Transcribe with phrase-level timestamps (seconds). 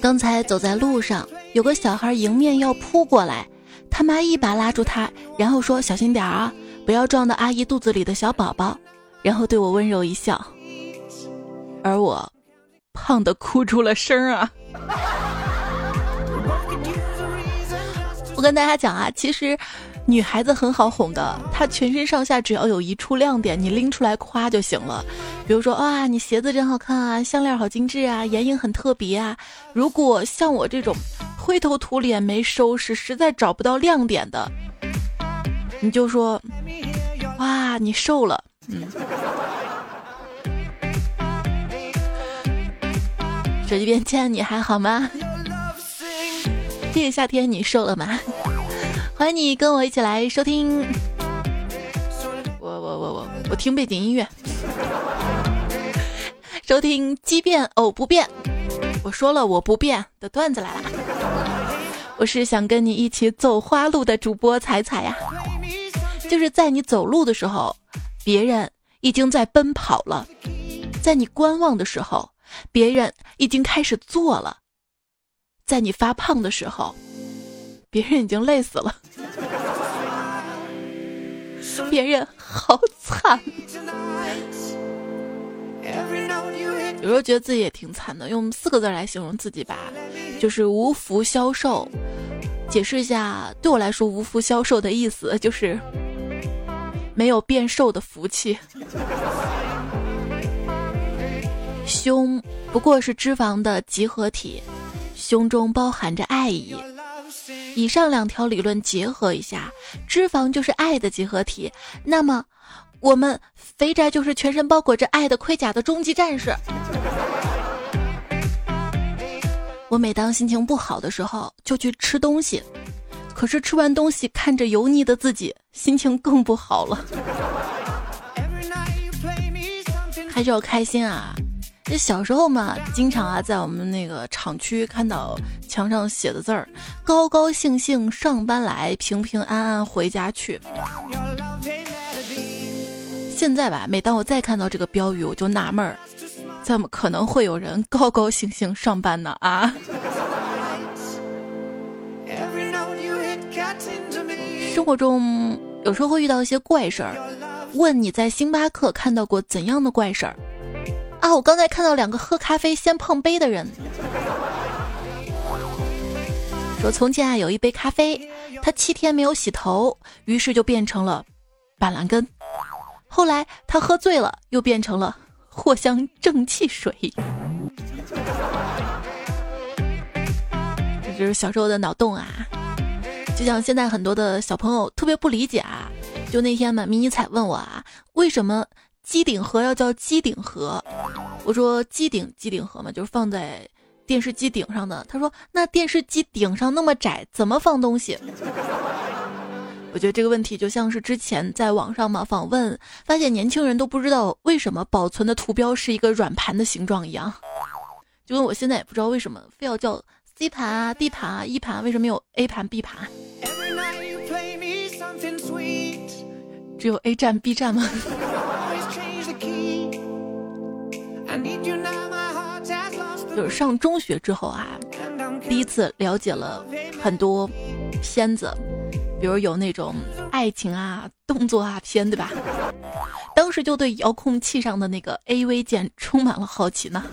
[0.00, 3.46] 刚才走在路上，有个小孩迎面要扑过来，
[3.90, 6.52] 他妈一把拉住他，然后说：“小心点啊，
[6.84, 8.78] 不要撞到阿姨肚子里的小宝宝。”
[9.20, 10.40] 然后对我温柔一笑，
[11.82, 12.32] 而我
[12.92, 14.48] 胖的哭出了声啊！
[18.36, 19.58] 我跟大家讲啊，其实。
[20.08, 25.04] 女孩子很好哄的，她全身上下只要有一处亮点，你拎出来夸就行了。
[25.48, 29.36] 比如说，哇，你鞋子真好看啊，项链好精致啊，眼影很特别啊。
[29.72, 30.94] 如果像我这种
[31.36, 34.48] 灰头土脸、没收拾，实在找不到亮点的，
[35.80, 36.40] 你就说，
[37.38, 38.42] 哇，你瘦了。
[38.68, 38.86] 嗯。
[43.68, 45.10] 手机边见，你还好吗？
[46.94, 48.18] 这个夏天你瘦了吗？
[49.18, 50.86] 欢迎你跟我一起来收听，
[52.60, 54.28] 我我我我我听背景音乐，
[56.66, 58.28] 收听奇变偶不变。
[59.02, 60.90] 我说了我不变的段子来了，
[62.18, 65.16] 我是想跟你一起走花路的主播彩彩呀，
[66.28, 67.74] 就是在你走路的时候，
[68.22, 70.26] 别人已经在奔跑了；
[71.02, 72.28] 在你观望的时候，
[72.70, 74.58] 别人已经开始做了；
[75.64, 76.94] 在你发胖的时候。
[77.96, 78.94] 别人已经累死了，
[81.88, 83.40] 别人好惨。
[87.00, 89.78] 有时候觉得自己也挺惨的，用四个字来形容自己吧，
[90.38, 91.88] 就是无福消受。
[92.68, 95.80] 解释一下，对我来说，无福消受的意思就是
[97.14, 98.58] 没有变瘦的福气。
[101.86, 104.62] 胸不过是脂肪的集合体，
[105.14, 106.76] 胸中包含着爱意。
[107.76, 109.70] 以上两条理论结合一下，
[110.08, 111.70] 脂肪就是爱的结合体。
[112.02, 112.42] 那么，
[113.00, 116.54] 我们肥宅就是全身包裹着爱的盔甲的终极战士。
[119.90, 122.62] 我每当心情不好的时候，就去吃东西，
[123.34, 127.04] 可是吃完东西看着油腻的自己，心情更不好了。
[130.30, 131.34] 还是要开心啊！
[131.88, 135.38] 这小时候嘛，经常啊，在我们那个厂区看到
[135.68, 136.68] 墙上写的字儿
[137.04, 140.60] ：“高高兴兴上班来，平平安安回家去。”
[143.36, 145.96] 现在吧，每当我再看到这个标语，我就纳闷儿：
[146.64, 149.36] 怎么可能会有人高高兴兴上班呢？
[149.38, 149.72] 啊！
[154.74, 157.14] 生活中有时候会遇到一些怪事儿，
[157.74, 160.36] 问你在星巴克看到过怎样的怪事儿？
[161.26, 161.34] 啊！
[161.34, 163.66] 我刚才看到两个喝咖啡先碰杯的人，
[166.80, 168.30] 说从前啊有一杯咖啡，
[168.62, 171.24] 他七天没有洗头，于是就变成了
[171.80, 172.24] 板蓝根。
[173.08, 175.16] 后来他喝醉了，又变成了
[175.50, 176.94] 藿香正气水。
[181.02, 182.28] 这就是小时候的脑洞啊！
[183.36, 185.90] 就像现在很多的小朋友特别不理解啊，
[186.30, 187.82] 就那天嘛，迷你彩问我啊，
[188.12, 188.64] 为什么？
[189.06, 190.82] 机顶盒要叫机顶盒，
[191.44, 193.66] 我说机顶机顶盒嘛，就是放在
[194.04, 195.06] 电视机顶上的。
[195.08, 198.18] 他说那电视机顶上那么窄，怎么放东西？
[199.94, 207.32] 我觉得这个问题就像是之前在网上嘛访问，发现年轻人都不知道为什么保存的图标是一个软盘的形状一样，
[208.26, 210.02] 就跟我现在也不知道为什么非要叫
[210.36, 213.08] C 盘啊、D 盘啊、E 盘，为什么有 A 盘、B 盘？
[216.78, 217.88] 只有 A 站、B 站吗？
[223.36, 224.66] 就是上中学之后啊，
[225.48, 226.64] 第一次了解了
[227.02, 227.48] 很多
[228.02, 228.50] 片子，
[229.20, 229.94] 比如有那种
[230.32, 232.30] 爱情啊、动作啊片，对吧？
[233.34, 237.04] 当时就对遥控器上的那个 A V 键充满了好奇呢。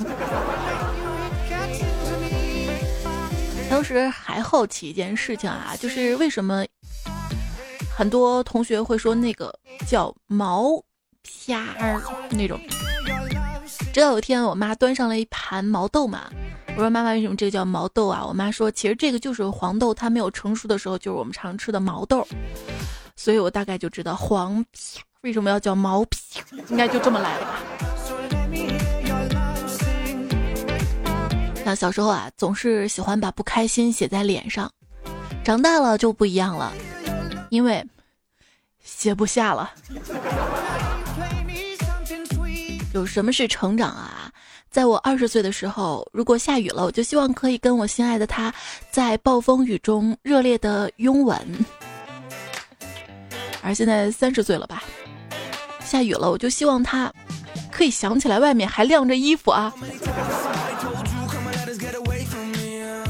[3.69, 6.65] 当时还好奇一件事情啊，就是为什么
[7.93, 9.53] 很多同学会说那个
[9.85, 10.81] 叫毛
[11.21, 12.57] 片儿那种。
[13.93, 16.23] 直到有一天，我妈端上了一盘毛豆嘛，
[16.69, 18.25] 我说妈妈为什么这个叫毛豆啊？
[18.25, 22.27] 我妈说其实这个就是黄豆，它没有成熟的时候就是我们常吃的毛豆，
[23.15, 27.59] 所以我大概就知道黄皮为什么要叫毛皮，应该就这么来的吧。
[31.63, 34.71] 像小时候啊，总是喜欢把不开心写在脸上，
[35.43, 36.73] 长大了就不一样了，
[37.51, 37.85] 因为
[38.83, 39.71] 写不下了。
[42.93, 44.31] 有什么是成长啊？
[44.69, 48.53] 在我二十岁的时候，如果下雨了，我就希望可以跟我心爱的他
[48.91, 51.37] 在暴风雨中热烈的拥吻。
[53.63, 54.83] 而现在三十岁了吧，
[55.83, 57.11] 下雨了，我就希望他
[57.71, 59.73] 可以想起来外面还晾着衣服啊。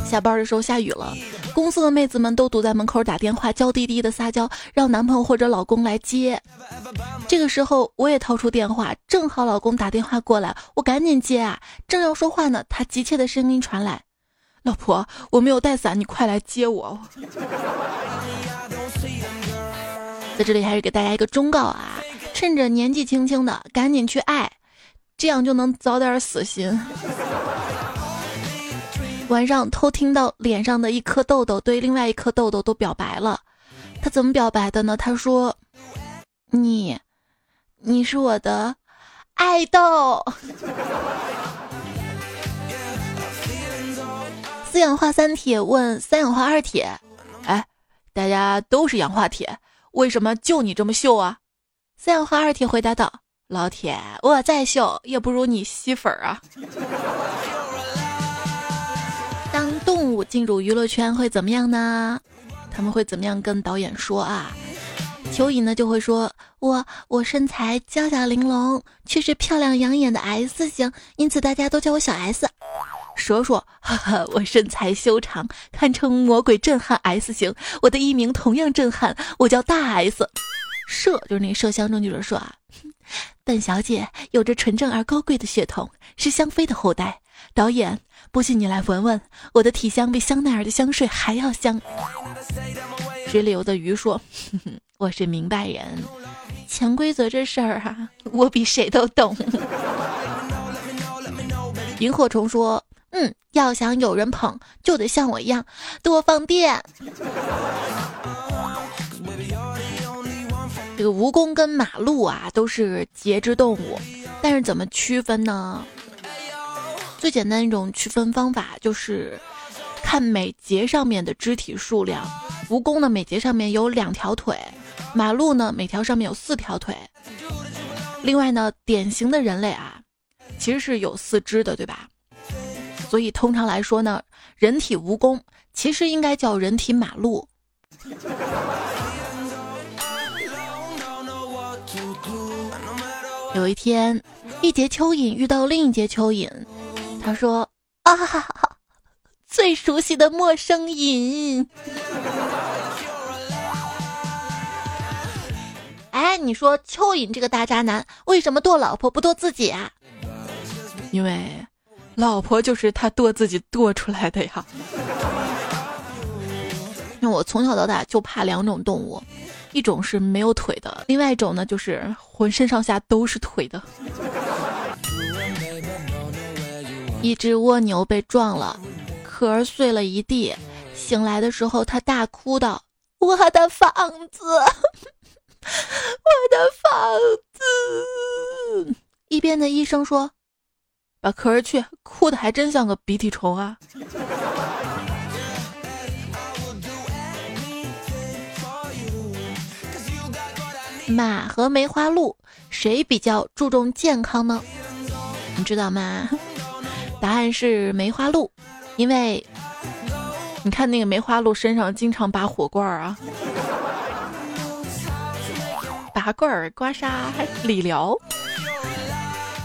[0.06, 1.14] 下班的时候下雨了，
[1.54, 6.42] 公司的妹子们都堵在门口打电话，娇滴滴的撒娇，让男朋友或者老公来接。
[7.34, 11.60] 这个时候我也掏出电话，正好老公打电话过来，我赶紧接啊。
[11.88, 14.04] 正要说话呢，他急切的声音传来
[14.62, 17.00] ：“老婆，我没有带伞，你快来接我。”
[20.38, 22.00] 在这里还是给大家一个忠告啊，
[22.36, 24.52] 趁着年纪轻轻的，赶紧去爱，
[25.18, 26.80] 这样就能早点死心。
[29.30, 33.40] 晚上偷听到脸上的一颗痘痘对另外一颗痘痘都表白了，
[34.04, 34.96] 他怎么表白的呢？
[34.96, 35.58] 他说
[36.54, 36.96] ：“你，
[37.86, 38.74] 你是我的
[39.34, 40.24] 爱豆。
[44.72, 46.90] ”四氧化三铁问三氧化二铁
[47.46, 47.66] ：“哎，
[48.14, 49.58] 大家都是氧化铁，
[49.92, 51.38] 为什么就你这么秀啊？”
[51.98, 53.12] 三氧化二铁回答道
[53.50, 56.42] ：“老铁，我再秀也不如你吸粉啊。
[59.52, 62.20] ”当动物进入娱乐圈会怎么样呢？
[62.72, 64.52] 他们会怎么样跟导演说啊？
[65.34, 66.32] 蚯蚓呢就会说
[66.62, 72.48] ：“我我身材娇小玲珑，却是漂亮养眼的 S 型，因此大家都叫我小 S。”
[73.18, 77.52] 蛇说，哈哈，我身材修长，堪称魔鬼震撼 S 型，
[77.82, 80.24] 我的艺名同样震撼，我叫大 S。
[80.88, 82.54] 麝就是那麝香中记者说啊，
[83.44, 87.20] 本小姐有着纯正而高贵的血统，是香妃的后代。
[87.56, 88.00] 导演，
[88.32, 89.20] 不信你来闻闻，
[89.54, 91.82] 我的体香比香奈儿的香水还要香。
[93.28, 94.22] 水里游的鱼说
[94.52, 96.02] ：“哼哼，我是明白人，
[96.66, 99.36] 潜规则这事儿啊，我比谁都懂。”
[102.00, 105.66] 萤火虫说：“嗯，要想有人捧，就得像我一样
[106.02, 106.82] 多放电。”
[110.96, 114.00] 这个蜈蚣跟马鹿啊都是节肢动物，
[114.42, 115.84] 但是怎么区分呢？
[117.18, 119.38] 最简单一种区分方法就是
[120.02, 122.26] 看每节上面的肢体数量。
[122.70, 124.56] 蜈蚣的，每节上面有两条腿；
[125.14, 126.96] 马路呢，每条上面有四条腿。
[128.24, 130.02] 另外呢，典型的人类啊，
[130.58, 132.08] 其实是有四肢的，对吧？
[133.10, 134.22] 所以通常来说呢，
[134.56, 135.40] 人体蜈蚣
[135.74, 137.48] 其实应该叫人体马路。
[143.54, 144.20] 有一天，
[144.62, 146.50] 一节蚯蚓遇到另一节蚯蚓。
[147.24, 147.70] 他说
[148.02, 148.78] ：“啊哈哈，
[149.48, 151.70] 最熟悉的陌生音。
[156.34, 159.92] 哎，你说蚯蚓这个大渣男为什么剁老婆不剁自己啊？
[161.12, 161.64] 因为
[162.16, 164.66] 老婆就是他剁自己剁出来的呀。
[167.20, 169.22] 那我从小到大就怕两种动物，
[169.74, 173.80] 一种是没有腿的，另外一种呢就是浑身上下都是腿的。”
[177.22, 178.80] 一只蜗牛被撞了，
[179.24, 180.52] 壳儿碎了一地。
[180.96, 182.82] 醒来的时候，他大哭道
[183.22, 183.94] ：“我的房
[184.32, 184.44] 子，
[186.24, 187.20] 我的房
[187.54, 188.96] 子！”
[189.30, 190.32] 一边的医生说
[191.22, 193.78] ：“把壳儿去，哭的还真像个鼻涕虫啊。”
[201.08, 202.38] 马和梅花鹿
[202.70, 204.64] 谁比较注重健康呢？
[205.58, 206.30] 你知道吗？
[207.22, 208.52] 答案是梅花鹿，
[208.96, 209.46] 因为
[210.64, 213.18] 你看那个梅花鹿身上经常拔火罐儿啊，
[216.14, 218.18] 拔罐儿、刮痧、还理疗。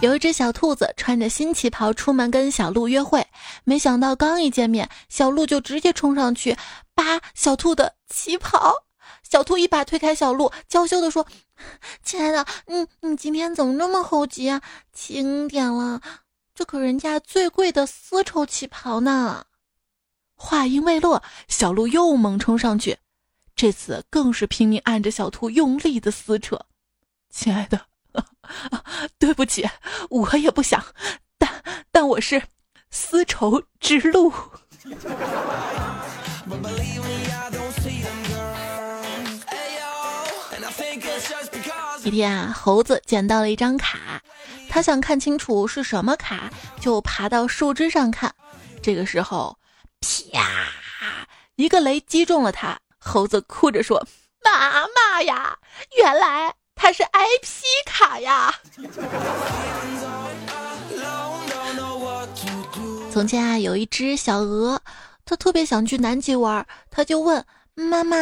[0.00, 3.26] 有一只小兔子穿着新旗袍出门跟小鹿约会，
[3.64, 6.56] 没想到刚一见面，小鹿就直接冲上去
[6.94, 8.72] 扒小兔的旗袍。
[9.28, 11.26] 小兔一把推开小鹿，娇羞地说
[12.02, 14.62] ：“亲爱的，你你今天怎么那么猴急啊？
[14.92, 16.00] 轻点了。”
[16.54, 19.44] 这可人家最贵的丝绸旗袍呢！
[20.34, 22.98] 话音未落，小鹿又猛冲上去，
[23.58, 26.56] 这次更是拼命按着小兔用力的撕扯。
[27.28, 27.86] 亲爱的，
[29.18, 29.68] 对不起，
[30.10, 30.80] 我也不想，
[31.36, 31.60] 但
[31.90, 32.40] 但我是
[32.92, 34.32] 丝绸之路。
[42.04, 44.22] 一天啊，猴子捡到了一张卡。
[44.68, 46.48] 他想看清楚是什么卡，
[46.80, 48.32] 就爬到树枝上看。
[48.80, 49.58] 这个时候，
[50.00, 50.78] 啪！
[51.56, 52.78] 一个雷击中了他。
[53.08, 54.06] 猴子哭着说
[54.44, 55.58] ：“妈妈呀，
[55.96, 58.54] 原来他是 IP 卡呀！
[63.10, 64.80] ”从前啊，有一只小鹅，
[65.24, 68.16] 它特别想去南极玩，它就问妈妈：“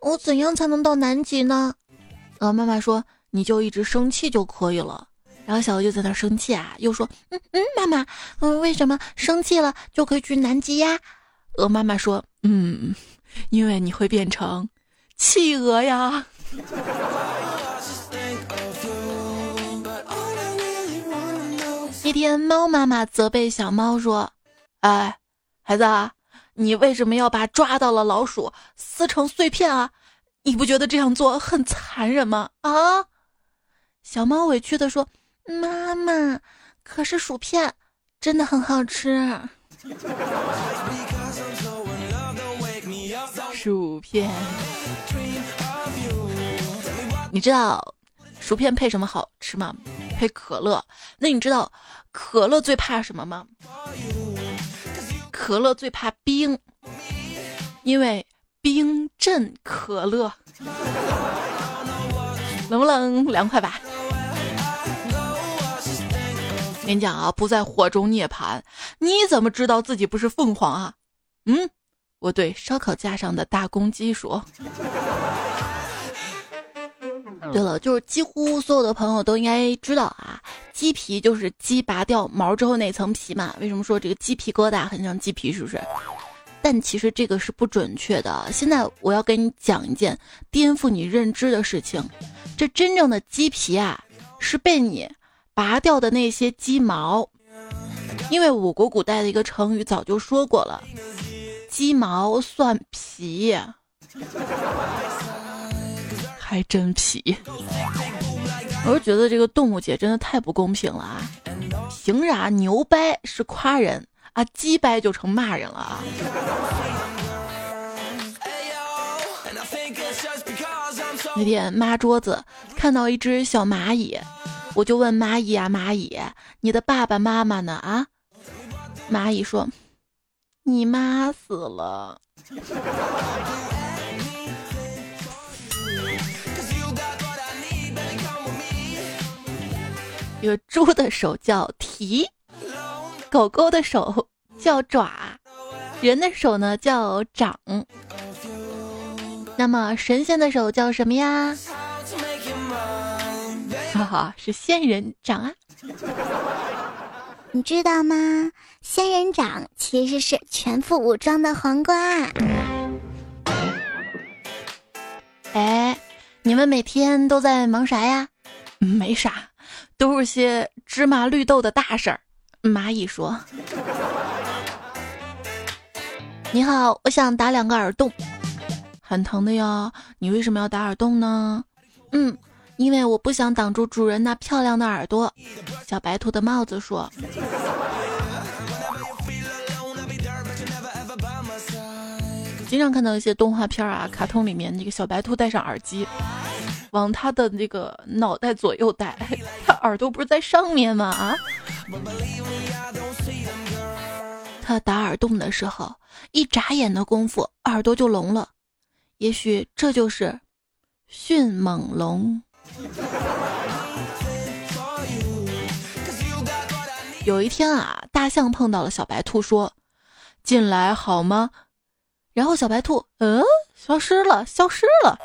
[0.00, 1.74] 我怎样才能到南极呢？”
[2.40, 5.06] 鹅妈妈说：“你就一直生气就可以了。”
[5.46, 8.06] 然后小鹅就在那生气啊，又说：“嗯嗯，妈妈，
[8.40, 10.98] 嗯，为什么生气了就可以去南极呀？”
[11.58, 12.94] 鹅妈妈说：“嗯，
[13.50, 14.68] 因为你会变成
[15.16, 16.26] 企鹅呀。”
[22.02, 24.32] 一天，猫妈妈责备小猫说
[24.80, 25.18] ：“哎，
[25.62, 26.12] 孩子，啊
[26.54, 29.90] 你为什么要把抓到了老鼠撕成碎片啊？
[30.42, 33.04] 你不觉得这样做很残忍吗？”啊！
[34.02, 35.06] 小猫委屈地说
[35.46, 36.40] ：“妈妈，
[36.82, 37.74] 可是薯片
[38.20, 39.40] 真的很好吃。”
[43.62, 44.30] 薯片，
[47.30, 47.94] 你知道
[48.40, 49.76] 薯片配什么好吃吗？
[50.16, 50.82] 配可乐。
[51.18, 51.70] 那你知道？
[52.10, 53.46] 可乐最怕什么吗？
[55.30, 56.58] 可乐最怕冰，
[57.82, 58.26] 因为
[58.62, 60.32] 冰镇可乐。
[62.70, 63.26] 冷不冷？
[63.26, 63.78] 凉快吧。
[66.86, 68.62] 跟你讲啊，不在火中涅槃，
[69.00, 70.94] 你怎么知道自己不是凤凰啊？
[71.44, 71.68] 嗯，
[72.20, 74.42] 我对烧烤架上的大公鸡说。
[77.52, 80.40] 对了，就是几乎所有的朋友都应该知道啊，
[80.72, 83.56] 鸡皮就是鸡拔掉毛之后那层皮嘛。
[83.60, 85.52] 为什么说这个鸡皮疙瘩很像鸡皮？
[85.52, 85.80] 是不是？
[86.62, 88.46] 但其实这个是不准确的。
[88.52, 90.16] 现在我要跟你讲一件
[90.50, 92.06] 颠覆你认知的事情：
[92.56, 93.98] 这真正的鸡皮啊，
[94.38, 95.10] 是被你
[95.54, 97.26] 拔掉的那些鸡毛。
[98.30, 100.84] 因为我国古代的一个成语早就说过了
[101.70, 103.56] ，“鸡毛蒜皮”。
[106.38, 107.36] 还真皮，
[108.84, 111.22] 我是觉得这个动物界真的太不公平了啊！
[112.04, 116.00] 凭啥牛掰是夸人啊，鸡掰就成骂人了啊？
[121.36, 124.18] 那天抹桌子看到一只小蚂蚁，
[124.74, 126.18] 我就问蚂蚁啊蚂蚁，
[126.60, 127.74] 你的爸爸妈妈呢？
[127.74, 128.08] 啊？
[129.08, 129.68] 蚂蚁说，
[130.62, 132.20] 你妈死了。
[140.40, 142.28] 有猪的手叫蹄，
[143.30, 145.10] 狗狗的手叫爪，
[146.00, 147.58] 人的手呢叫掌。
[149.56, 151.56] 那么神仙的手叫什么呀？
[153.92, 155.52] 哈哈，是仙人掌啊！
[157.52, 158.14] 你知道吗？
[158.80, 161.94] 仙人掌其实是全副武装的黄瓜。
[165.52, 165.98] 哎，
[166.42, 168.28] 你们每天都在忙啥呀？
[168.78, 169.48] 没啥。
[169.98, 172.20] 都是些芝麻绿豆的大事儿。
[172.62, 173.38] 蚂蚁说
[176.52, 178.10] ：“你好，我想打两个耳洞，
[179.02, 179.92] 很疼的哟。
[180.18, 181.64] 你为什么要打耳洞呢？
[182.12, 182.38] 嗯，
[182.80, 185.30] 因为我不想挡住主人那漂亮的耳朵。”
[185.86, 187.10] 小白兔的帽子说
[192.66, 196.08] ：“经常看到一些动画片啊、卡通里面，那个小白兔戴上耳机。”
[196.92, 199.14] 往他的那个脑袋左右戴，
[199.66, 201.06] 他耳朵不是在上面吗？
[201.10, 201.36] 啊！
[204.62, 205.94] 他打耳洞的时候，
[206.32, 208.48] 一眨眼的功夫，耳朵就聋了。
[209.18, 210.40] 也许这就是
[211.06, 212.42] 迅猛龙。
[217.24, 219.72] 有一天啊，大象碰到了小白兔，说
[220.42, 221.50] ：“进来好吗？”
[222.32, 223.42] 然后小白兔，嗯，
[223.74, 225.18] 消失了，消失了。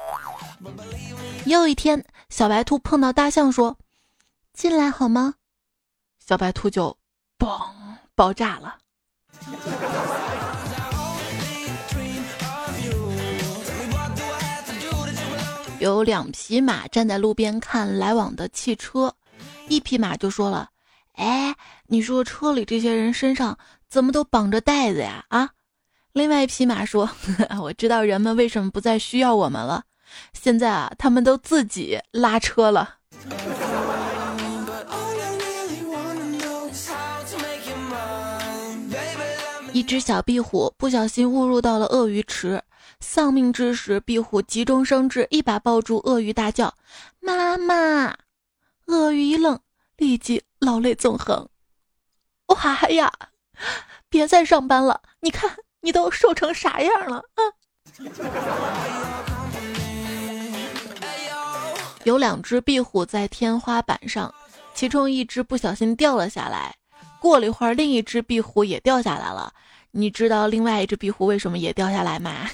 [1.45, 3.77] 又一天，小白兔碰到大象，说
[4.53, 5.35] ：“进来好吗？”
[6.19, 6.97] 小白兔就
[7.37, 7.71] 嘣
[8.13, 8.77] 爆炸了。
[15.85, 19.13] 有两匹马站在路边看来往的汽车，
[19.69, 20.71] 一匹马就说了
[21.13, 23.55] ：“哎，你说车里这些人身上
[23.87, 25.51] 怎么都绑着袋子呀？”啊，
[26.11, 27.07] 另外一匹马说
[27.61, 29.83] ：“我知道人们为什么不再需要我们了。”
[30.33, 32.95] 现在啊，他们都自己拉车了。
[39.71, 42.63] 一只小壁虎不小心误入到了鳄鱼池，
[42.99, 46.73] 丧命之时，壁虎急中生智，一把抱住鳄鱼，大叫
[47.19, 48.15] ：“妈妈！”
[48.87, 49.59] 鳄鱼一愣，
[49.97, 51.49] 立即老泪纵横。
[52.47, 53.11] 哇呀！
[54.09, 57.17] 别再上班了，你看你都瘦成啥样了？
[57.35, 57.41] 啊。
[62.03, 64.33] 有两只壁虎在天花板上，
[64.73, 66.75] 其中一只不小心掉了下来。
[67.19, 69.51] 过了一会儿，另一只壁虎也掉下来了。
[69.97, 72.49] 你知道另外一只壁虎为什么也掉下来吗？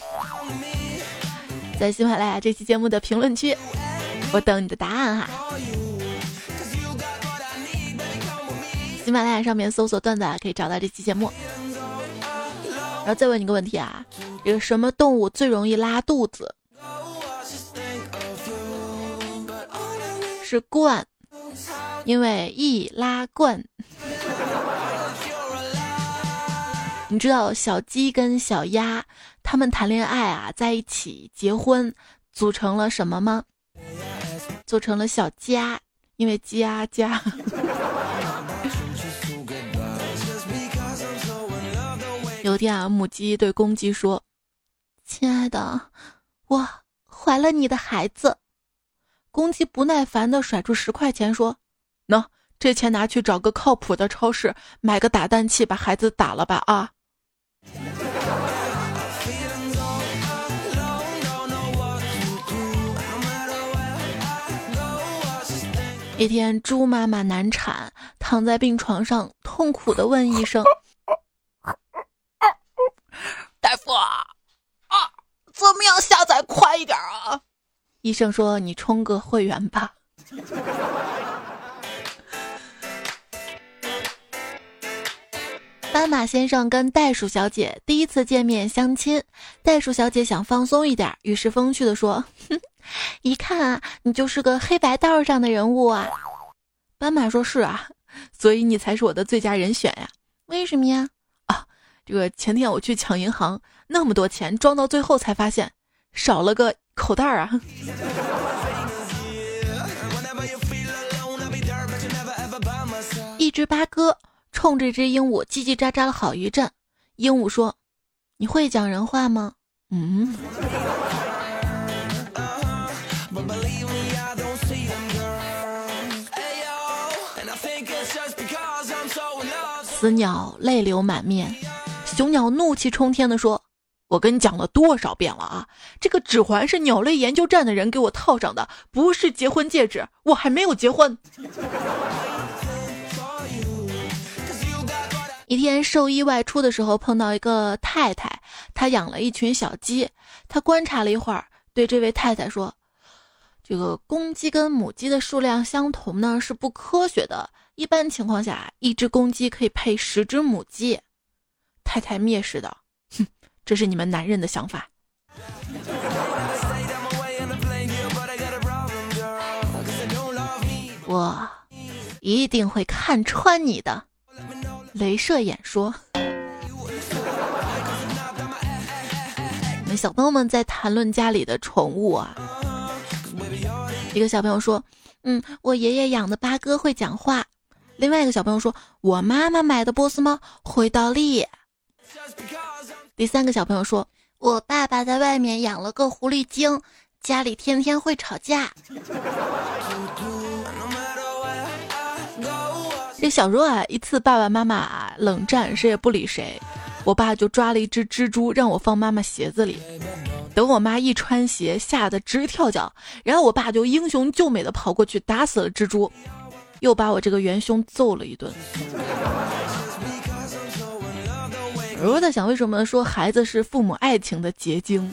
[1.79, 3.57] 在喜马拉雅这期节目的评论区，
[4.31, 5.27] 我等你的答案哈。
[9.03, 11.31] 喜马拉雅上面搜索段子可以找到这期节目。
[12.99, 14.05] 然后再问你个问题啊，
[14.43, 16.53] 有什么动物最容易拉肚子？
[20.43, 21.03] 是鹳，
[22.05, 23.65] 因为易拉罐。
[27.11, 29.03] 你知道小鸡跟小鸭
[29.43, 31.93] 他们谈恋爱啊，在一起结婚，
[32.31, 33.43] 组成了什么吗？
[34.65, 35.77] 组成了小家，
[36.15, 37.21] 因为鸡鸭家。
[42.43, 44.23] 有天啊，母鸡对公鸡说
[45.03, 45.89] ：“亲爱的，
[46.47, 46.65] 我
[47.05, 48.37] 怀了你的孩子。”
[49.31, 51.57] 公鸡不耐烦的甩出十块钱说
[52.07, 52.23] ：“喏，
[52.57, 56.89] 这钱拿去找个靠谱的超市买个打蛋器，把孩子打了吧啊！”
[66.21, 70.63] 一天，猪妈妈难产，躺在病床上，痛苦的问医生
[73.59, 74.21] ：“大夫啊，
[75.51, 77.41] 怎么样下载快一点啊？”
[78.01, 79.95] 医生说：“你充个会员吧。”
[86.01, 89.21] 斑马先生跟袋鼠小姐第一次见面相亲，
[89.61, 92.59] 袋鼠小姐想放松一点，于是风趣的说：“哼，
[93.21, 96.09] 一看啊，你就是个黑白道上的人物啊。”
[96.97, 97.87] 斑马说：“是啊，
[98.35, 100.07] 所以你才是我的最佳人选呀。
[100.47, 101.07] 为什么呀？
[101.45, 101.63] 啊，
[102.03, 105.71] 这个前天我去抢银行，那么多钱装到最后才发现
[106.13, 107.47] 少了个口袋啊。
[113.37, 114.17] ”一只八哥。
[114.51, 116.69] 冲这只鹦鹉叽叽喳喳了好一阵，
[117.15, 117.75] 鹦鹉说
[118.37, 119.53] ：“你会讲人话吗？”
[119.91, 120.35] 嗯。
[129.83, 131.55] 死鸟泪流满面，
[132.05, 133.63] 雄鸟怒气冲天的说
[134.09, 135.67] ：“我跟你讲了多少遍了啊！
[135.99, 141.15] 这个指环是鸟类研究站的人给我套上的，不是结婚戒指，我还没有结婚。”
[145.51, 148.41] 一天兽医外出的时候，碰到一个太太，
[148.73, 150.09] 她养了一群小鸡。
[150.47, 152.73] 她观察了一会儿，对这位太太说
[153.61, 157.49] ：“这个公鸡跟母鸡的数量相同呢，是不科学的。
[157.75, 160.97] 一般情况下，一只公鸡可以配十只母鸡。”
[161.83, 162.77] 太太蔑视道
[163.17, 163.27] ：“哼，
[163.65, 164.87] 这是你们男人的想法。”
[171.05, 171.49] 我
[172.21, 174.05] 一定会看穿你的。
[174.93, 175.93] 镭射眼说
[179.95, 182.35] ：“小朋友们在谈论家里的宠物啊。”
[184.13, 184.83] 一个小朋友说
[185.23, 187.45] ：“嗯，我爷爷养的八哥会讲话。”
[187.95, 191.45] 另外一个小朋友说：“我妈妈买的波斯猫会倒立。”
[193.15, 194.07] 第三个小朋友说
[194.39, 196.81] ：“我爸爸在外面养了个狐狸精，
[197.21, 198.71] 家里天天会吵架。”
[203.31, 206.59] 小时候啊，一次爸爸妈妈冷战，谁也不理谁，
[207.05, 209.77] 我爸就抓了一只蜘蛛让我放妈妈鞋子里，
[210.53, 212.91] 等我妈一穿鞋，吓得直跳脚，
[213.23, 216.11] 然后我爸就英雄救美的跑过去打死了蜘蛛，
[216.81, 218.51] 又把我这个元凶揍了一顿。
[222.03, 225.09] 我在想，为什么说孩子是父母爱情的结晶？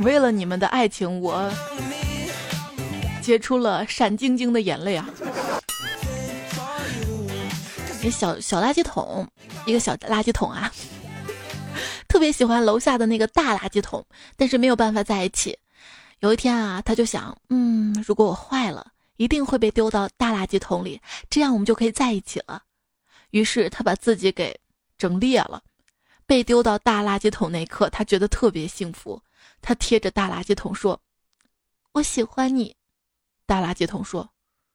[0.00, 1.50] 为了你们的爱情，我
[3.22, 5.08] 结出了闪晶晶的眼泪啊！
[8.02, 9.26] 那小小垃圾桶，
[9.66, 10.72] 一个小垃圾桶啊，
[12.08, 14.04] 特别喜欢楼下的那个大垃圾桶，
[14.36, 15.58] 但是没有办法在一起。
[16.20, 22.62] 有一天啊，他就想，嗯，如果我坏了，一定会被丢到大垃圾桶里，这样我们就可以在一起了。
[23.30, 24.58] 于是他把自己给
[24.96, 25.62] 整裂了。
[26.26, 29.22] 被丢到大垃圾桶那一刻，他觉得特别幸福。
[29.62, 31.00] 他贴着大垃圾桶说
[31.92, 32.76] ：“我喜欢你。”
[33.46, 34.28] 大垃圾桶说：“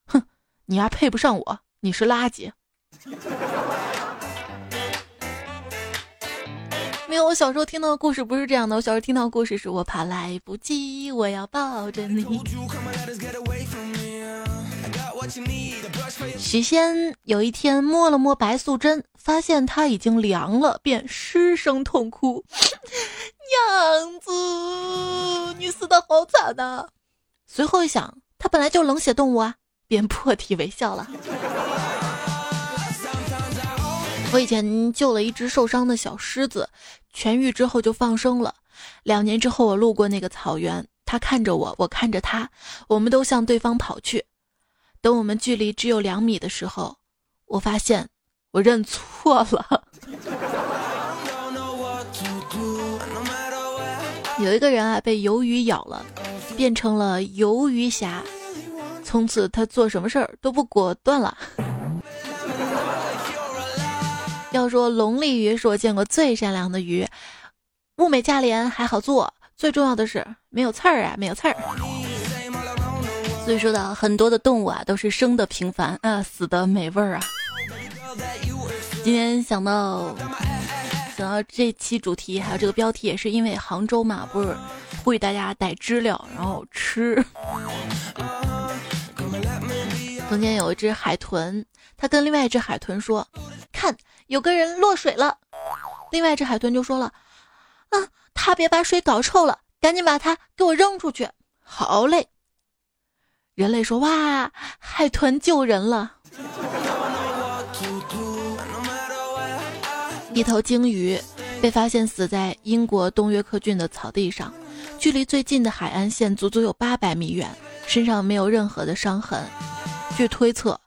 [0.07, 0.19] 哼，
[0.65, 2.51] 你还配不上我，你是垃圾。”
[7.07, 8.75] 没有，我小时候听到的故事不是这样的。
[8.75, 12.41] 我小时候听到的故事是我怕来不及，我要抱着你。
[16.37, 22.43] 许仙有一天摸了摸白素贞，发现她已经凉了，便失声痛哭
[24.01, 26.87] ：“娘子，你死的好惨呐！”
[27.45, 29.55] 随后一想，他本来就冷血动物啊，
[29.87, 31.07] 便破涕为笑了。
[34.33, 36.67] 我以前救了一只受伤的小狮子，
[37.15, 38.55] 痊愈之后就放生了。
[39.03, 42.49] 两年之后，我路过那个草原，他看着我，我看着他，
[42.87, 44.25] 我们都向对方跑去。
[45.01, 46.97] 等我们距离只有两米的时候，
[47.45, 48.09] 我发现
[48.49, 49.83] 我认错了。
[54.39, 56.03] 有一个人啊，被鱿鱼咬了，
[56.57, 58.23] 变成了鱿鱼侠，
[59.03, 61.37] 从此他做什么事儿都不果断了。
[64.53, 67.05] 要说龙利鱼是我见过最善良的鱼，
[67.97, 71.55] 物美价廉还好做，最重要的是没有刺儿啊，没有刺儿。
[73.43, 77.21] 所以说的很多的动物啊，都是生的平凡啊，死的美味儿啊。
[79.03, 80.15] 今天想到。
[81.15, 84.57] 想到这期主题，还有这个标题，也是因为杭州嘛，不是
[85.03, 87.23] 呼吁大家带知了，然后吃。
[90.27, 91.63] 从前有一只海豚，
[91.95, 93.25] 它跟另外一只海豚说
[93.73, 95.39] ：“看，有个人落水了。”
[96.11, 97.11] 另外一只海豚就说了
[97.89, 97.97] ：“啊，
[98.33, 101.27] 他别把水搞臭了，赶紧把它给我扔出去。”
[101.59, 102.29] 好嘞。
[103.55, 106.13] 人类说：“哇，海豚救人了。”
[110.33, 111.21] 一头鲸鱼
[111.61, 114.51] 被发现死在英国东约克郡的草地上，
[114.97, 117.47] 距离最近的海岸线足足有八百米远，
[117.85, 119.43] 身上没有任何的伤痕。
[120.17, 120.79] 据推测，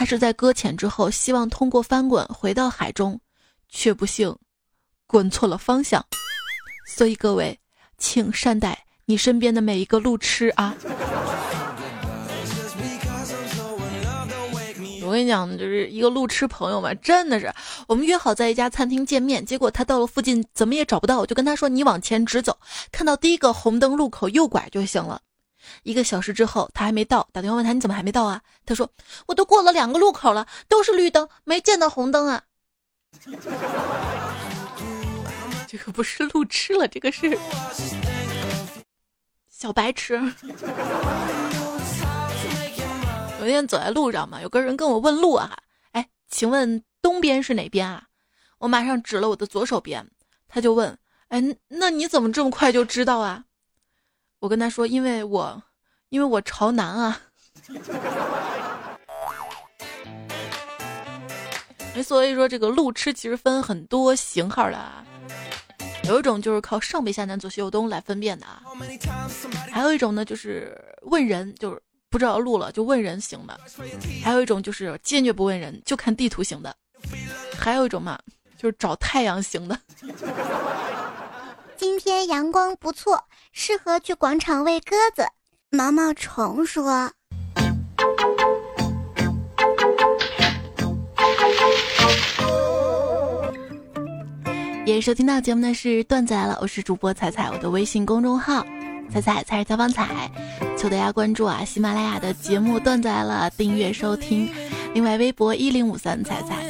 [0.00, 3.20] 他是在搁浅之后，希望通过翻滚回到海中，
[3.68, 4.34] 却不幸
[5.06, 6.02] 滚错了方向。
[6.86, 7.60] 所以各位，
[7.98, 10.74] 请善待你身边的每一个路痴啊！
[15.02, 17.52] 我跟你讲，就是一个路痴朋友嘛，真的是，
[17.86, 22.58] 我们约好在一家餐厅见面，结果他到了附近怎么也找不到，我就跟他说：“你往前直走，
[22.90, 25.20] 看到第一个红灯路口右拐就行了。”
[25.82, 28.90] 一个小时之后，他还没到，打电话问他：“你怎么还没到啊？”他说
[29.26, 32.42] ：“我都过了两个路口了，都是绿灯，没见到红灯啊。
[35.66, 37.38] ”这个不是路痴了，这个是
[39.48, 40.14] 小白痴。
[43.40, 45.56] 有一天走在路上嘛，有个人跟我问路啊，
[45.92, 48.04] 哎，请问东边是哪边啊？
[48.58, 50.10] 我马上指了我的左手边，
[50.48, 53.44] 他就问，哎，那你怎么这么快就知道啊？
[54.40, 55.62] 我跟他说，因为我，
[56.08, 57.20] 因为我朝南啊。
[62.02, 65.04] 所以说这个路痴其实分很多型号的啊，
[66.04, 68.62] 有一种就是靠上北下南左西右东来分辨的啊，
[69.70, 71.80] 还有一种呢就是问人，就是。
[72.12, 73.56] 不知道路了就问人行的，
[74.24, 76.74] 还有一种就是坚决不问人就看地图行的，
[77.56, 78.18] 还有一种嘛
[78.58, 79.78] 就是找太阳行的。
[81.80, 85.26] 今天阳光不错，适合去广场喂鸽子。
[85.70, 87.10] 毛毛虫说
[94.84, 98.62] ：“也收听到节目的是段子来了，我是主播彩彩，我的微信公众号。”
[99.10, 100.30] 彩彩才是采访彩，
[100.76, 101.64] 求大家关注啊！
[101.64, 104.52] 喜马拉雅的节目段子来了，订阅收听。
[104.92, 106.62] 另外，微博一零五三彩彩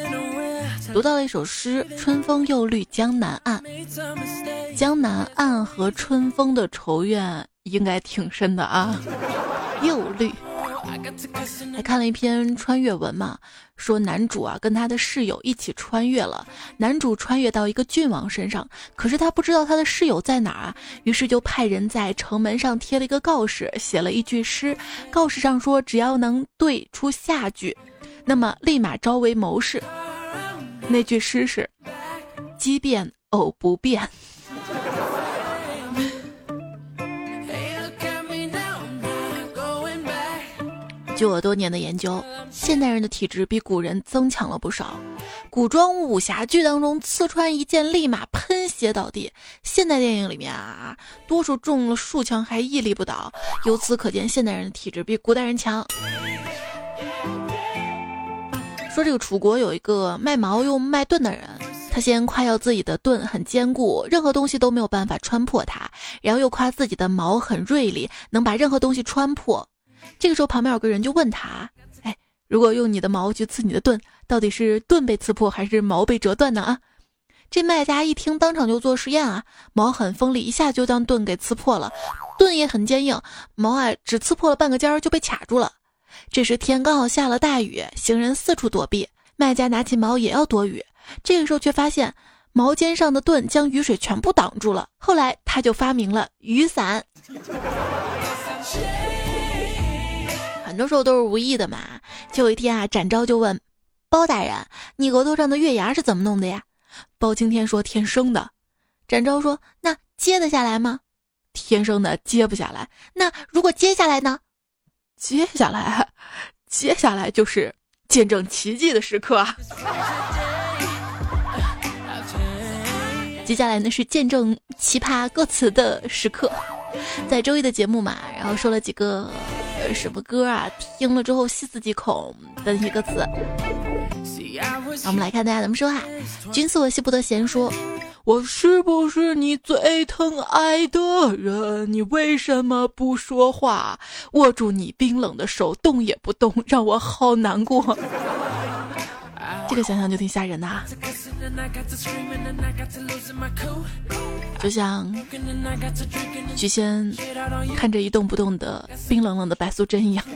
[0.92, 3.60] 读到了一首诗：“春风又绿江南岸。”
[4.76, 8.98] 江南岸和春风的仇怨应该挺深的啊，
[9.82, 10.32] 又绿。
[11.72, 13.38] 还看了一篇穿越文嘛，
[13.76, 16.46] 说男主啊跟他的室友一起穿越了，
[16.78, 24.76] 男主穿越到一个郡王身上，可是他不知道他的室友在哪儿，于是就派人在城门上贴了一个告示，写了一句诗，
[25.10, 27.76] 告示上说只要能对出下句，
[28.24, 29.82] 那么立马招为谋士。
[30.88, 31.68] 那句诗是：
[32.58, 34.08] 奇变偶不变。
[41.20, 44.98] 据我多年的研究，现代人的体质比古人增强了不少。
[45.50, 49.30] 古装武侠剧当中，刺穿一剑立马喷血倒地；
[49.62, 50.96] 现代电影里面啊，
[51.28, 53.30] 多数中了数枪还屹立不倒。
[53.66, 55.84] 由此可见，现代人的体质比古代人强。
[58.94, 61.46] 说这个楚国有一个卖矛又卖盾的人，
[61.90, 65.86] 他先夸耀自己的盾很坚固，任何东西都没有办法穿破它，
[66.22, 69.68] 然后又夸自己的矛很锐利，能把任何东西穿破。
[70.18, 71.70] 这个时候，旁边有个人就问他
[72.02, 72.16] ：“哎，
[72.48, 76.78] 如果用你的矛去刺你的盾，到底是盾被刺破还是矛被折断呢？”啊，
[77.50, 81.90] 这卖家一听，当场就做实验啊，矛很锋利，一下就将盾给刺破了；
[82.38, 83.20] 盾也很坚硬，
[83.54, 85.72] 矛啊只刺破了半个尖儿就被卡住了。
[86.30, 90.84] 这时天刚好下了大雨，行人四处躲避，卖家拿起矛也要躲雨，
[91.24, 92.14] 这个时候却发现
[92.52, 94.88] 矛尖上的盾将雨水全部挡住了。
[94.98, 97.04] 后来他就发明了雨伞。
[100.80, 102.00] 很多时候都是无意的嘛。
[102.32, 103.60] 就有一天啊，展昭就问
[104.08, 104.64] 包大人
[104.96, 106.62] ：“你额头上的月牙是怎么弄的呀？”
[107.20, 108.52] 包青天说：“天生的。”
[109.06, 111.00] 展昭说：“那接得下来吗？”
[111.52, 112.88] 天生的接不下来。
[113.12, 114.38] 那如果接下来呢？
[115.18, 116.08] 接下来，
[116.66, 117.74] 接下来就是
[118.08, 119.54] 见证奇迹的时刻啊！
[123.44, 126.50] 接下来呢是见证奇葩歌词的时刻，
[127.28, 129.30] 在周一的节目嘛，然后说了几个
[129.94, 133.24] 什么歌啊，听了之后细思极恐的一些歌词。
[135.02, 136.02] 那我们来看大家怎么说哈。
[136.52, 137.72] 君思我兮不得闲说。
[138.24, 141.00] 我是不是你最疼爱的
[141.36, 141.90] 人？
[141.90, 143.98] 你为什么不说话？
[144.32, 147.96] 握住你冰冷的手，动也不动，让我好难过。
[149.70, 150.84] 这个想想就挺吓人的啊，
[154.58, 155.14] 就像
[156.56, 157.14] 许仙
[157.76, 160.24] 看着一动不动的冰冷冷的白素贞一样。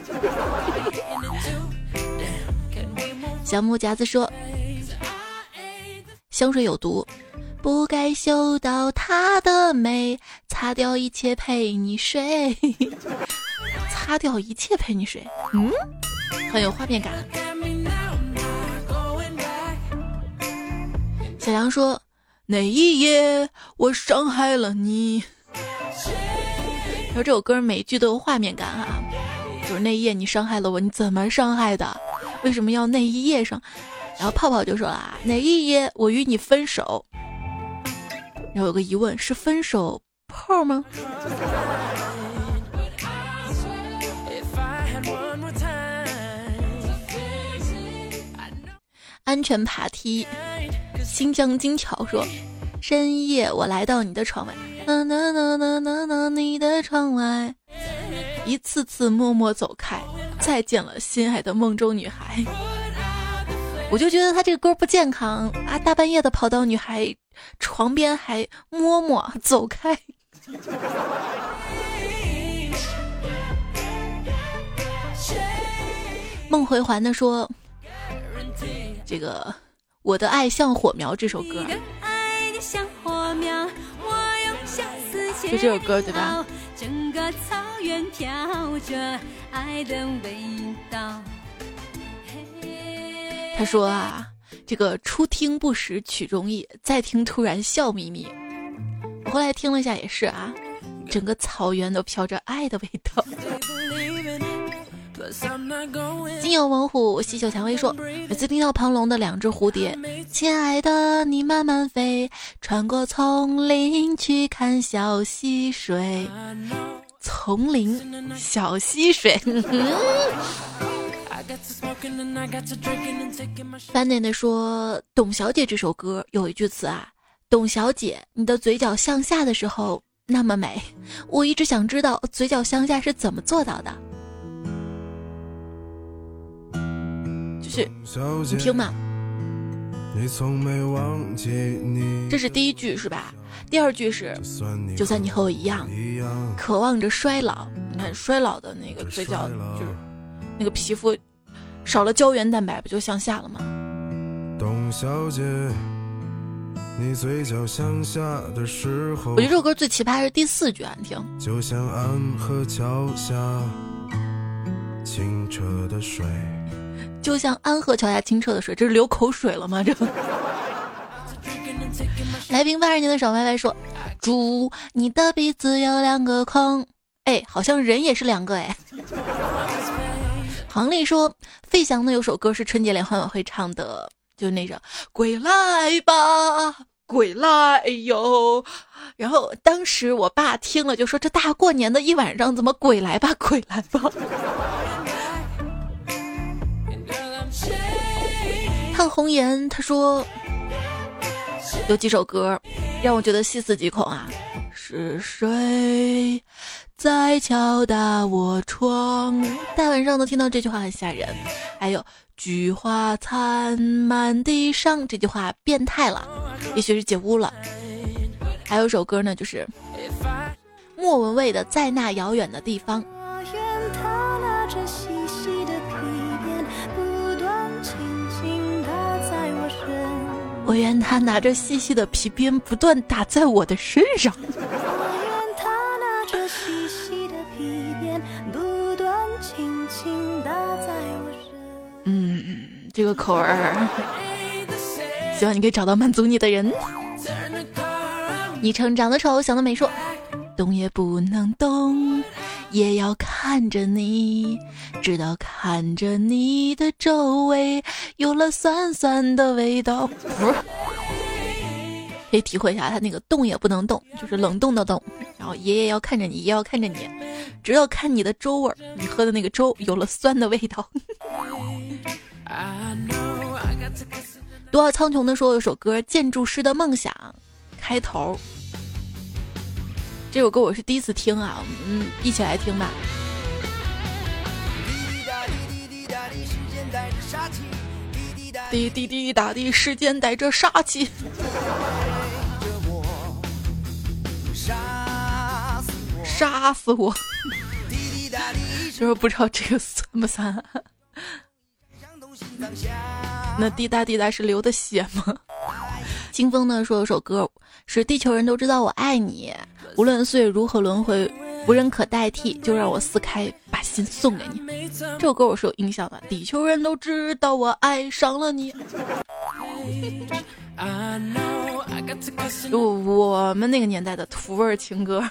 [3.44, 4.33] 小木夹子说
[6.31, 7.05] ：“香水有毒。”
[7.61, 10.18] 不该嗅到她的美，
[10.49, 12.55] 擦掉一切陪你睡，
[13.90, 15.70] 擦掉一切陪你睡，嗯，
[16.53, 17.12] 很有画面感。
[21.44, 22.00] 小杨说
[22.48, 25.22] ：“那一夜我伤害了你。”
[27.12, 29.04] 说这首歌每一句都有画面感啊，
[29.68, 32.00] 就是那一夜你伤害了我，你怎么伤害的？
[32.44, 33.61] 为什么要那一夜上？
[34.18, 37.04] 然后泡泡就说了啊：“哪一夜我与你分手？”
[38.54, 40.83] 然后有个疑问是分手炮吗？
[49.24, 50.26] 安全爬梯，
[51.14, 52.27] 新疆金桥说：
[52.83, 54.53] 深夜我来到你的窗外，
[54.85, 57.55] 呐呐呐呐呐呐，你的窗外，
[58.44, 60.03] 一次次默默走开，
[60.40, 62.44] 再见了心爱的梦中女孩。
[63.92, 65.79] 我就觉得他这个歌不健康啊！
[65.79, 67.14] 大半夜的跑到女孩
[67.61, 69.96] 床边还摸摸，走开。
[76.48, 77.48] 梦回环的说
[79.07, 79.55] ：“这个
[80.04, 81.64] 我的爱像火苗这首歌，
[85.42, 86.44] 就这首歌对吧？”
[86.76, 89.18] 整个草原飘着
[89.50, 90.36] 爱的味
[90.90, 91.22] 道
[93.56, 94.26] 他说啊，
[94.66, 98.28] 这个初听不识曲中意，再听突然笑眯眯。
[99.24, 100.52] 我后来听了一下，也是啊，
[101.08, 103.24] 整个草原都飘着爱的味道。
[106.40, 107.92] 金有猛虎，细嗅蔷薇说，
[108.28, 109.98] 每次听到庞龙的两只蝴蝶，
[110.30, 116.28] 亲爱的你慢慢飞，穿过丛林去看小溪水，
[117.20, 119.40] 丛林小溪水。
[123.92, 127.08] 班内的说：“董小姐这首歌有一句词啊，
[127.48, 130.82] 董小姐，你的嘴角向下的时候那么美，
[131.28, 133.94] 我一直想知道嘴角向下是怎么做到的。
[137.74, 138.92] 就是你听嘛，
[142.30, 143.34] 这是第一句是吧？
[143.70, 144.38] 第二句是，
[144.96, 145.88] 就算你和我一样，
[146.56, 147.66] 渴望着衰老。
[147.90, 149.92] 你看衰老的那个嘴角，就是
[150.58, 151.16] 那个皮肤。”
[151.84, 153.60] 少了胶原蛋白不就向下了吗？
[154.58, 155.42] 董小姐，
[156.98, 158.20] 你嘴角向下
[158.54, 161.22] 的时候，我觉得这首歌最奇葩是第四句啊，你听。
[161.38, 163.34] 就像安河桥下
[165.04, 166.24] 清澈的水，
[167.24, 169.82] 就像安河桥下清澈的水，这是流口水了吗？
[169.82, 169.96] 这。
[172.50, 173.74] 来瓶八十年的小歪歪说
[174.20, 176.87] ：“猪，你的鼻子有两个孔，
[177.24, 178.76] 哎，好像人也是两个哎。”
[180.68, 181.34] 黄丽说
[181.66, 188.62] ：“费翔的有首歌是春节联欢晚会唱的，就那个‘归来吧，归来哟’。
[189.16, 194.12] 然后当时我爸听了就说：‘这大过年的一晚上，怎么‘归来吧，归来吧’？”
[199.08, 200.26] 红颜，他说
[201.88, 202.60] 有几首歌
[203.02, 204.28] 让我觉得细思极恐啊，
[204.72, 206.42] 是谁？
[206.96, 209.44] 在敲打我窗，
[209.76, 211.28] 大晚上的听到这句话很吓人。
[211.78, 212.02] 还有
[212.36, 216.26] 菊花残满地伤，这句话变态了，
[216.74, 217.52] 也许是解污了。
[218.64, 219.66] 还有首歌呢，就是
[220.96, 223.02] 莫文蔚的《在那遥远的地方》。
[230.66, 234.35] 我愿他拿着细细的皮鞭，不断打在我的身上。
[242.07, 242.44] 嗯
[242.92, 243.88] 这个口味儿，
[245.38, 246.72] 希望你可以找到满足你的人。
[248.61, 249.90] 你称长得丑，想得美，说
[250.56, 252.22] 动也不能动，
[252.70, 254.58] 也要看着你，
[255.02, 257.82] 直到看着你的周围
[258.16, 260.06] 有了酸酸的味道。
[260.06, 260.54] 不是，
[262.30, 265.02] 可以体会一下他那个动也不能动，就是冷冻的冻。
[265.38, 267.08] 然后爷爷要看着你，爷爷要看着你，
[267.62, 270.88] 直到看你的粥味儿，你喝的那个粥有了酸的味道。
[274.70, 277.12] 多少苍穹的说有首歌《建筑师的梦想》，
[277.80, 278.38] 开头。
[280.35, 282.90] 这首歌我是第一次听啊，嗯，一起来听吧。
[288.68, 291.09] 滴滴滴答滴，时间带着杀气。
[296.25, 297.14] 杀死我！
[298.92, 300.64] 就是不知道这个算不算。
[303.58, 305.34] 那滴答滴答是流的血吗？
[306.32, 307.48] 清风呢说有首歌
[307.86, 309.54] 是地球人都知道我爱你，
[309.96, 311.32] 无论岁月如何轮回，
[311.68, 314.88] 无人可代替，就让我撕开，把心送给你。
[315.18, 318.74] 这首歌我是有印象的，地球人都知道我爱上了你。
[322.70, 325.22] 我我们那个年代的土味情歌。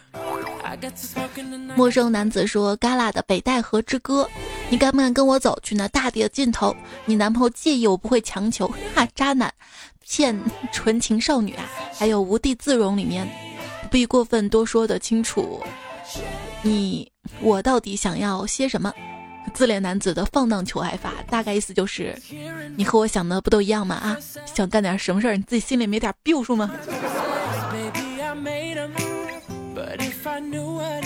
[1.75, 4.27] 陌生男子说：“旮旯的北戴河之歌，
[4.69, 6.75] 你敢不敢跟我走去那大地的尽头？
[7.05, 8.67] 你男朋友介意，我不会强求。
[8.95, 9.53] 哈，渣男，
[10.01, 10.37] 骗
[10.71, 11.69] 纯情少女啊！
[11.93, 13.27] 还有无地自容里面，
[13.83, 15.61] 不必过分多说的清楚。
[16.61, 18.91] 你我到底想要些什么？
[19.53, 22.15] 自恋男子的放荡求爱法，大概意思就是，
[22.75, 23.95] 你和我想的不都一样吗？
[23.95, 26.71] 啊，想干点什么事儿，你自己心里没点逼数吗？”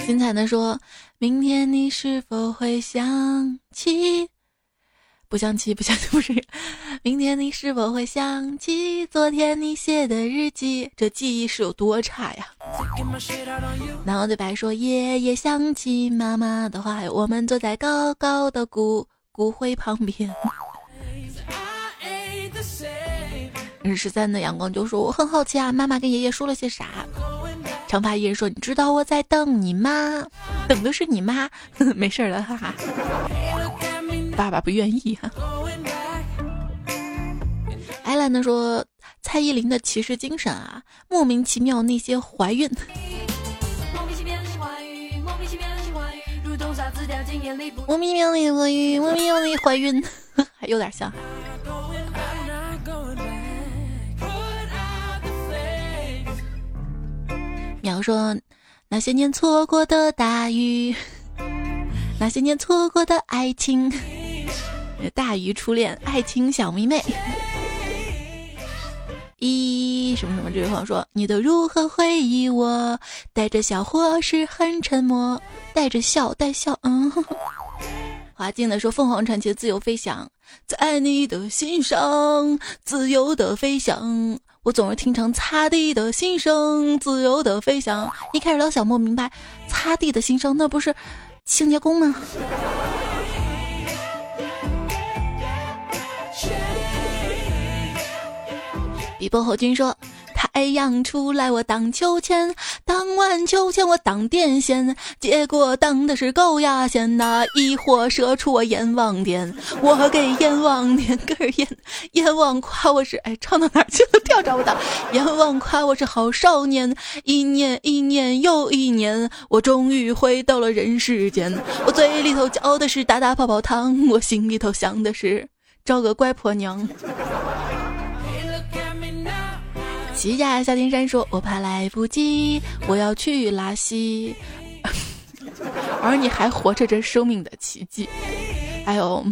[0.06, 0.80] 精彩的说
[1.20, 4.30] ：“明天你是否会想起？
[5.30, 6.34] 不想起，不想起，不是。
[7.04, 10.90] 明天你是否会想起昨天你写的日记？
[10.96, 12.48] 这记忆是有多差呀？”
[14.06, 20.34] 然后对白说：“爷爷想起妈妈的话，我们坐在高高的骨骨灰旁边。”
[23.96, 26.88] 十三的阳光就说：“我很好奇啊，妈妈跟爷爷说了些啥？”
[27.88, 30.26] 长发一人说：“你知道我在等你吗？
[30.68, 31.50] 等的是你妈，
[31.96, 32.74] 没事了，哈哈。
[34.38, 35.30] 爸爸不愿意哈。”
[38.06, 38.86] 艾兰呢说
[39.22, 42.72] ：“蔡依林的骑士精神啊，莫名其妙那些怀孕。”
[43.94, 46.32] 莫名其妙的怀孕，莫名其妙的怀孕，
[47.86, 50.02] 莫名其妙的怀孕，莫名其妙的怀孕，
[50.58, 51.12] 还有点像。
[57.82, 58.38] 要说
[58.90, 60.96] 那些年错过的大雨，
[62.20, 63.92] 那些年错过的爱情，
[65.14, 67.04] 大鱼初恋，爱情小迷妹。
[69.40, 70.50] 一什么什么？
[70.52, 73.00] 这位朋友说，你都如何回忆我？
[73.34, 75.40] 带着笑或是很沉默？
[75.74, 76.78] 带着笑，带笑。
[76.82, 77.12] 嗯。
[78.34, 80.28] 华静的说，凤凰传奇自由飞翔，
[80.66, 84.40] 在你的心上，自由的飞翔。
[84.64, 88.12] 我总是听成擦地的心声，自由的飞翔。
[88.34, 89.32] 一开始老小莫明白，
[89.68, 90.94] 擦地的心声那不是
[91.46, 92.16] 清洁工吗？
[99.18, 99.96] 比波侯君说。
[100.54, 102.52] 太阳出来，我荡秋千；
[102.86, 104.96] 荡完秋千，我荡电线。
[105.20, 109.52] 结果荡的是高压线，呐一火射出我阎王殿。
[109.82, 111.68] 我给阎王点根烟，
[112.12, 113.18] 阎王夸我是……
[113.18, 114.20] 哎，唱到哪去了？
[114.26, 114.78] 调找不到。
[115.12, 121.52] 阎王夸我是好少年，一年一年又一年，我终于回到了人世间。
[121.88, 125.48] 我嘴里头嚼的是大大泡泡糖，我心里头想的是
[125.84, 126.88] 找个乖婆娘。
[130.18, 134.36] 齐家夏天山说：“我怕来不及，我要去拉稀。
[136.02, 138.10] ”而你还活着，这生命的奇迹。
[138.84, 139.24] 还有，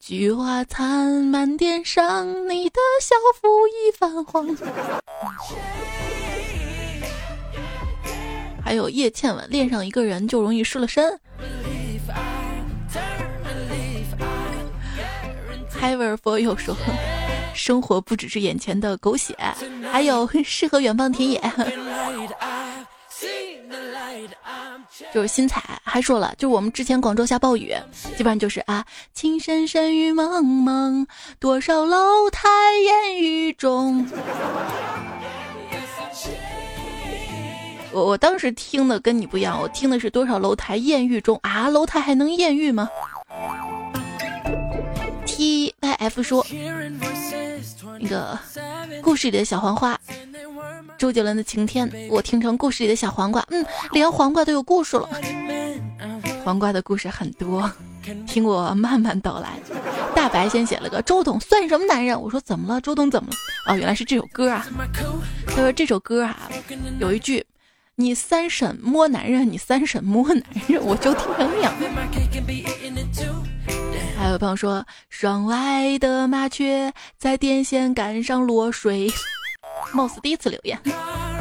[0.00, 4.56] 菊花残，满殿上，你的校服已泛黄。
[8.64, 11.20] 还有叶倩文，恋上一个人就容易失了身。
[15.78, 16.74] Heaven for you 说。
[17.54, 19.36] 生活不只是眼前的狗血，
[19.90, 21.40] 还有 诗和远方田野。
[25.14, 27.74] 就是新彩还说了，就是我们之前广州下暴雨，
[28.16, 31.06] 基本上就是啊，情深深雨蒙蒙，
[31.38, 32.48] 多少楼台
[32.84, 34.06] 烟雨中。
[37.92, 42.88] 我我当时听的跟你不一样，我听的是多少楼台艳遇中啊，楼台还能艳遇吗
[45.40, 46.46] E Y F 说。
[47.98, 48.38] 那个
[49.00, 49.98] 故事里的小黄花，
[50.98, 55.08] 周杰伦的晴天，我听成故事里的小黄瓜，嗯，连黄瓜都有故事了。
[56.44, 57.72] 黄瓜的故事很多，
[58.26, 59.58] 听我慢慢道来。
[60.14, 62.20] 大白先写了个周董算什么男人？
[62.20, 62.78] 我说怎么了？
[62.82, 63.36] 周董怎么了？
[63.72, 64.66] 哦，原来是这首歌啊。
[65.46, 66.50] 他说这首歌啊，
[66.98, 67.46] 有一句
[67.94, 71.72] 你三婶摸男人，你三婶摸男人，我就听成那样。
[74.20, 79.10] 还有朋友说，窗外的麻雀在电线杆上落水，
[79.94, 80.78] 貌似第一次留言，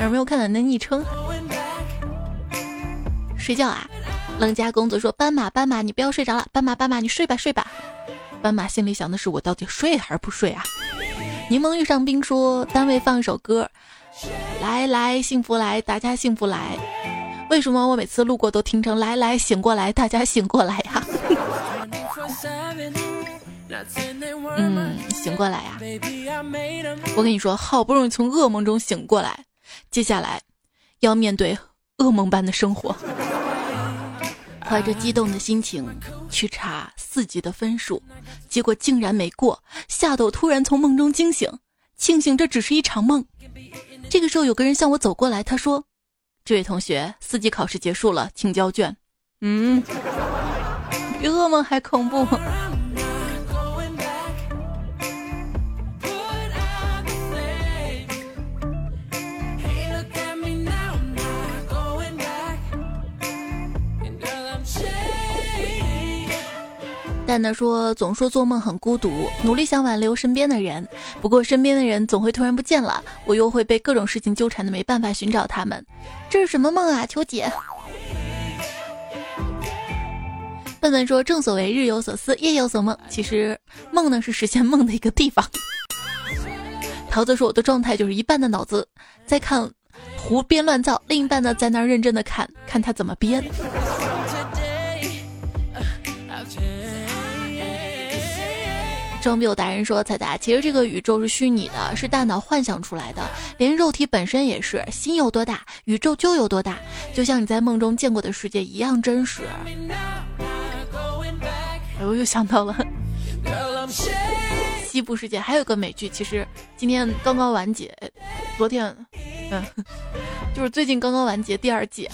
[0.01, 1.03] 有没有看到你的昵称？
[3.37, 3.85] 睡觉啊！
[4.39, 7.67] 冷家公子说：“斑马，斑马，你不要睡着了，斑马，斑马，你睡吧，睡吧。”
[8.41, 10.63] 斑马心里想的是：“我到底睡还是不睡啊？”
[11.51, 13.69] 柠檬遇上冰说：“单位放一首歌，
[14.61, 16.77] 来来幸福来，大家幸福来。”
[17.51, 20.98] 为什么我每次路过都听成“来来醒过来，大家醒过来”呀？
[24.57, 25.77] 嗯，醒过来呀！
[27.15, 29.45] 我跟你说，好不容易从噩梦中醒过来，
[29.91, 30.41] 接下来
[30.99, 31.57] 要面对
[31.97, 32.95] 噩梦般的生活。
[34.65, 35.87] 怀着激动的心情
[36.29, 38.01] 去查四级的分数，
[38.47, 41.51] 结果竟然没过，吓得我突然从梦中惊醒，
[41.97, 43.25] 庆幸这只是一场梦。
[44.09, 45.85] 这个时候有个人向我走过来，他说
[46.45, 48.95] ：“这位同学，四级考试结束了，请交卷。”
[49.41, 49.81] 嗯，
[51.19, 52.25] 比噩梦还恐怖。
[67.27, 70.87] 蛋蛋说：“总说做梦很孤独，努力想挽留身边的人，
[71.21, 75.85] 不过身边的人总会突然不见了，我又会被各种事情纠缠的没办法寻找他们。
[76.27, 77.05] 这是什么梦啊？
[77.05, 77.51] 秋姐！”
[80.79, 83.59] 笨笨说：“正所谓日有所思，夜有所梦，其实
[83.91, 85.45] 梦呢是实现梦的一个地方。
[87.11, 88.87] ”桃子说：“我的状态就是一半的脑子
[89.25, 89.69] 在看
[90.17, 93.43] 胡编乱造，另一半呢在那儿认真的看看他怎么编。”
[99.21, 103.21] 装逼达人说：“彩彩，其实这个宇宙是虚拟的，是大脑幻想出来的，
[103.57, 104.83] 连肉体本身也是。
[104.91, 106.77] 心有多大，宇宙就有多大，
[107.13, 109.43] 就像你在梦中见过的世界一样真实。”
[111.99, 112.73] 哎我又想到了
[114.85, 116.47] 西部世界，还有一个美剧，其实
[116.77, 117.93] 今天刚刚完结，
[118.57, 118.95] 昨天，
[119.51, 119.61] 嗯，
[120.55, 122.07] 就是最近刚刚完结第二季《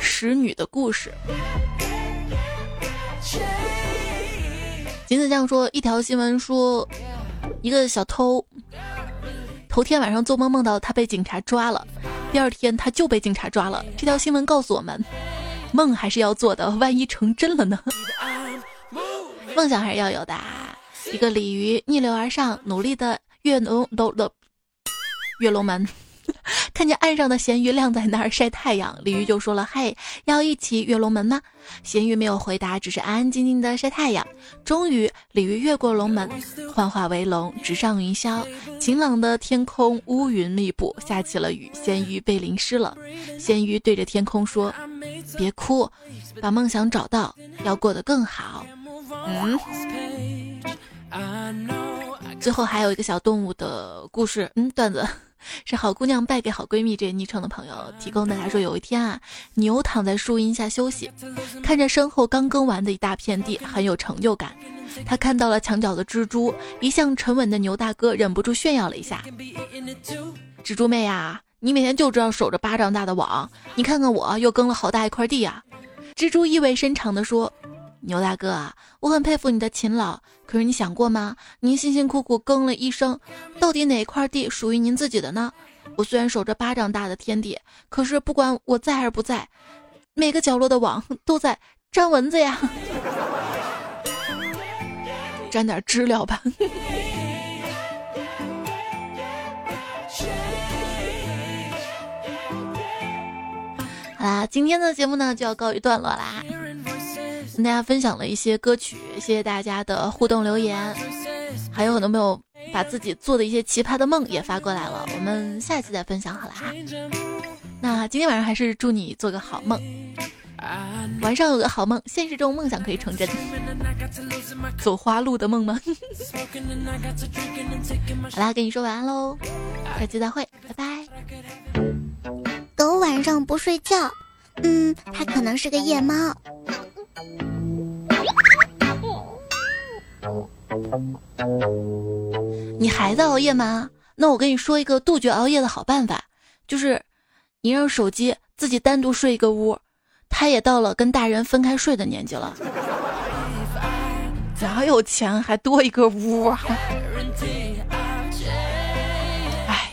[0.00, 1.12] 使女的故事》。
[5.12, 6.88] 林子酱说：“一条新闻说，
[7.60, 8.42] 一个小偷
[9.68, 11.86] 头天晚上做梦梦到他被警察抓了，
[12.32, 13.84] 第二天他就被警察抓了。
[13.94, 15.04] 这条新闻告诉我们，
[15.70, 17.78] 梦还是要做的，万一成真了呢？
[19.54, 20.34] 梦想还是要有的。
[21.12, 24.32] 一个鲤鱼逆流而上，努力的跃龙都都
[25.40, 25.86] 跃龙门。”
[26.74, 31.40] 看见岸上的咸鱼晾在那儿晒太阳，鲤鱼就说了：“嘿，要一起跃龙门吗？”
[31.84, 34.26] 咸鱼没有回答，只是安安静静的晒太阳。
[34.64, 36.28] 终于，鲤鱼越过龙门，
[36.74, 38.44] 幻化为龙，直上云霄。
[38.80, 42.96] 晴朗的天空，乌云密布，下起了雨，咸鱼被淋湿了。
[43.38, 44.74] 咸鱼对着天空说
[45.36, 45.88] ：“别哭，
[46.40, 48.64] 把梦想找到，要过得更好。”
[49.26, 49.58] 嗯。
[52.40, 55.06] 最后还有一个小动物的故事，嗯，段子。
[55.64, 58.36] 是好姑娘败给好闺蜜这昵称的朋友提供的。
[58.36, 59.20] 他说有一天啊，
[59.54, 61.10] 牛躺在树荫下休息，
[61.62, 64.54] 看着身后刚耕完的一大片地，很有成就感。
[65.06, 69.22] 他看到了墙角的蜘蛛，一向沉稳的牛大哥忍不住炫耀了一下
[70.62, 75.62] ：“蜘蛛妹呀，你每天就知道守着巴掌大的网，你看看我又耕了好大一块地啊！”
[76.14, 77.52] 蜘蛛意味深长地说。
[78.04, 81.36] 牛大哥啊，我很佩服你的勤劳，可是你想过吗？
[81.60, 83.18] 您辛辛苦苦耕了一生，
[83.60, 85.52] 到底哪块地属于您自己的呢？
[85.96, 89.48] 我虽然守着巴掌大的天地，可是不管我在还是不在，
[90.14, 91.58] 每个角落的网都在
[91.92, 92.58] 粘蚊子呀！
[95.50, 96.42] 沾点知了吧。
[104.16, 106.42] 好啦，今天的节目呢就要告一段落啦。
[107.54, 110.94] 跟大家分享了一些歌曲，谢谢大家的互动留言，
[111.70, 112.40] 还有很多朋友
[112.72, 116.72] 把自己做的一些奇葩的梦也发过来了，我们下一次再分享好了哈。
[117.80, 119.78] 那今天晚上还是祝你做个好梦，
[121.20, 123.28] 晚上有个好梦，现实中梦想可以成真，
[124.78, 125.78] 走花路的梦吗？
[128.32, 129.36] 好啦，跟你说晚安喽，
[129.98, 131.06] 下期再会，拜拜。
[132.74, 134.10] 狗晚上不睡觉，
[134.62, 136.34] 嗯，它可能是个夜猫。
[142.78, 143.88] 你还在熬夜吗？
[144.14, 146.22] 那我跟你说一个杜绝熬夜的好办法，
[146.68, 147.00] 就是
[147.60, 149.78] 你让手机自己单独睡一个屋，
[150.28, 152.54] 他也到了跟大人分开睡的年纪了。
[154.60, 156.60] 哪有钱还多一个屋啊？
[159.66, 159.92] 哎。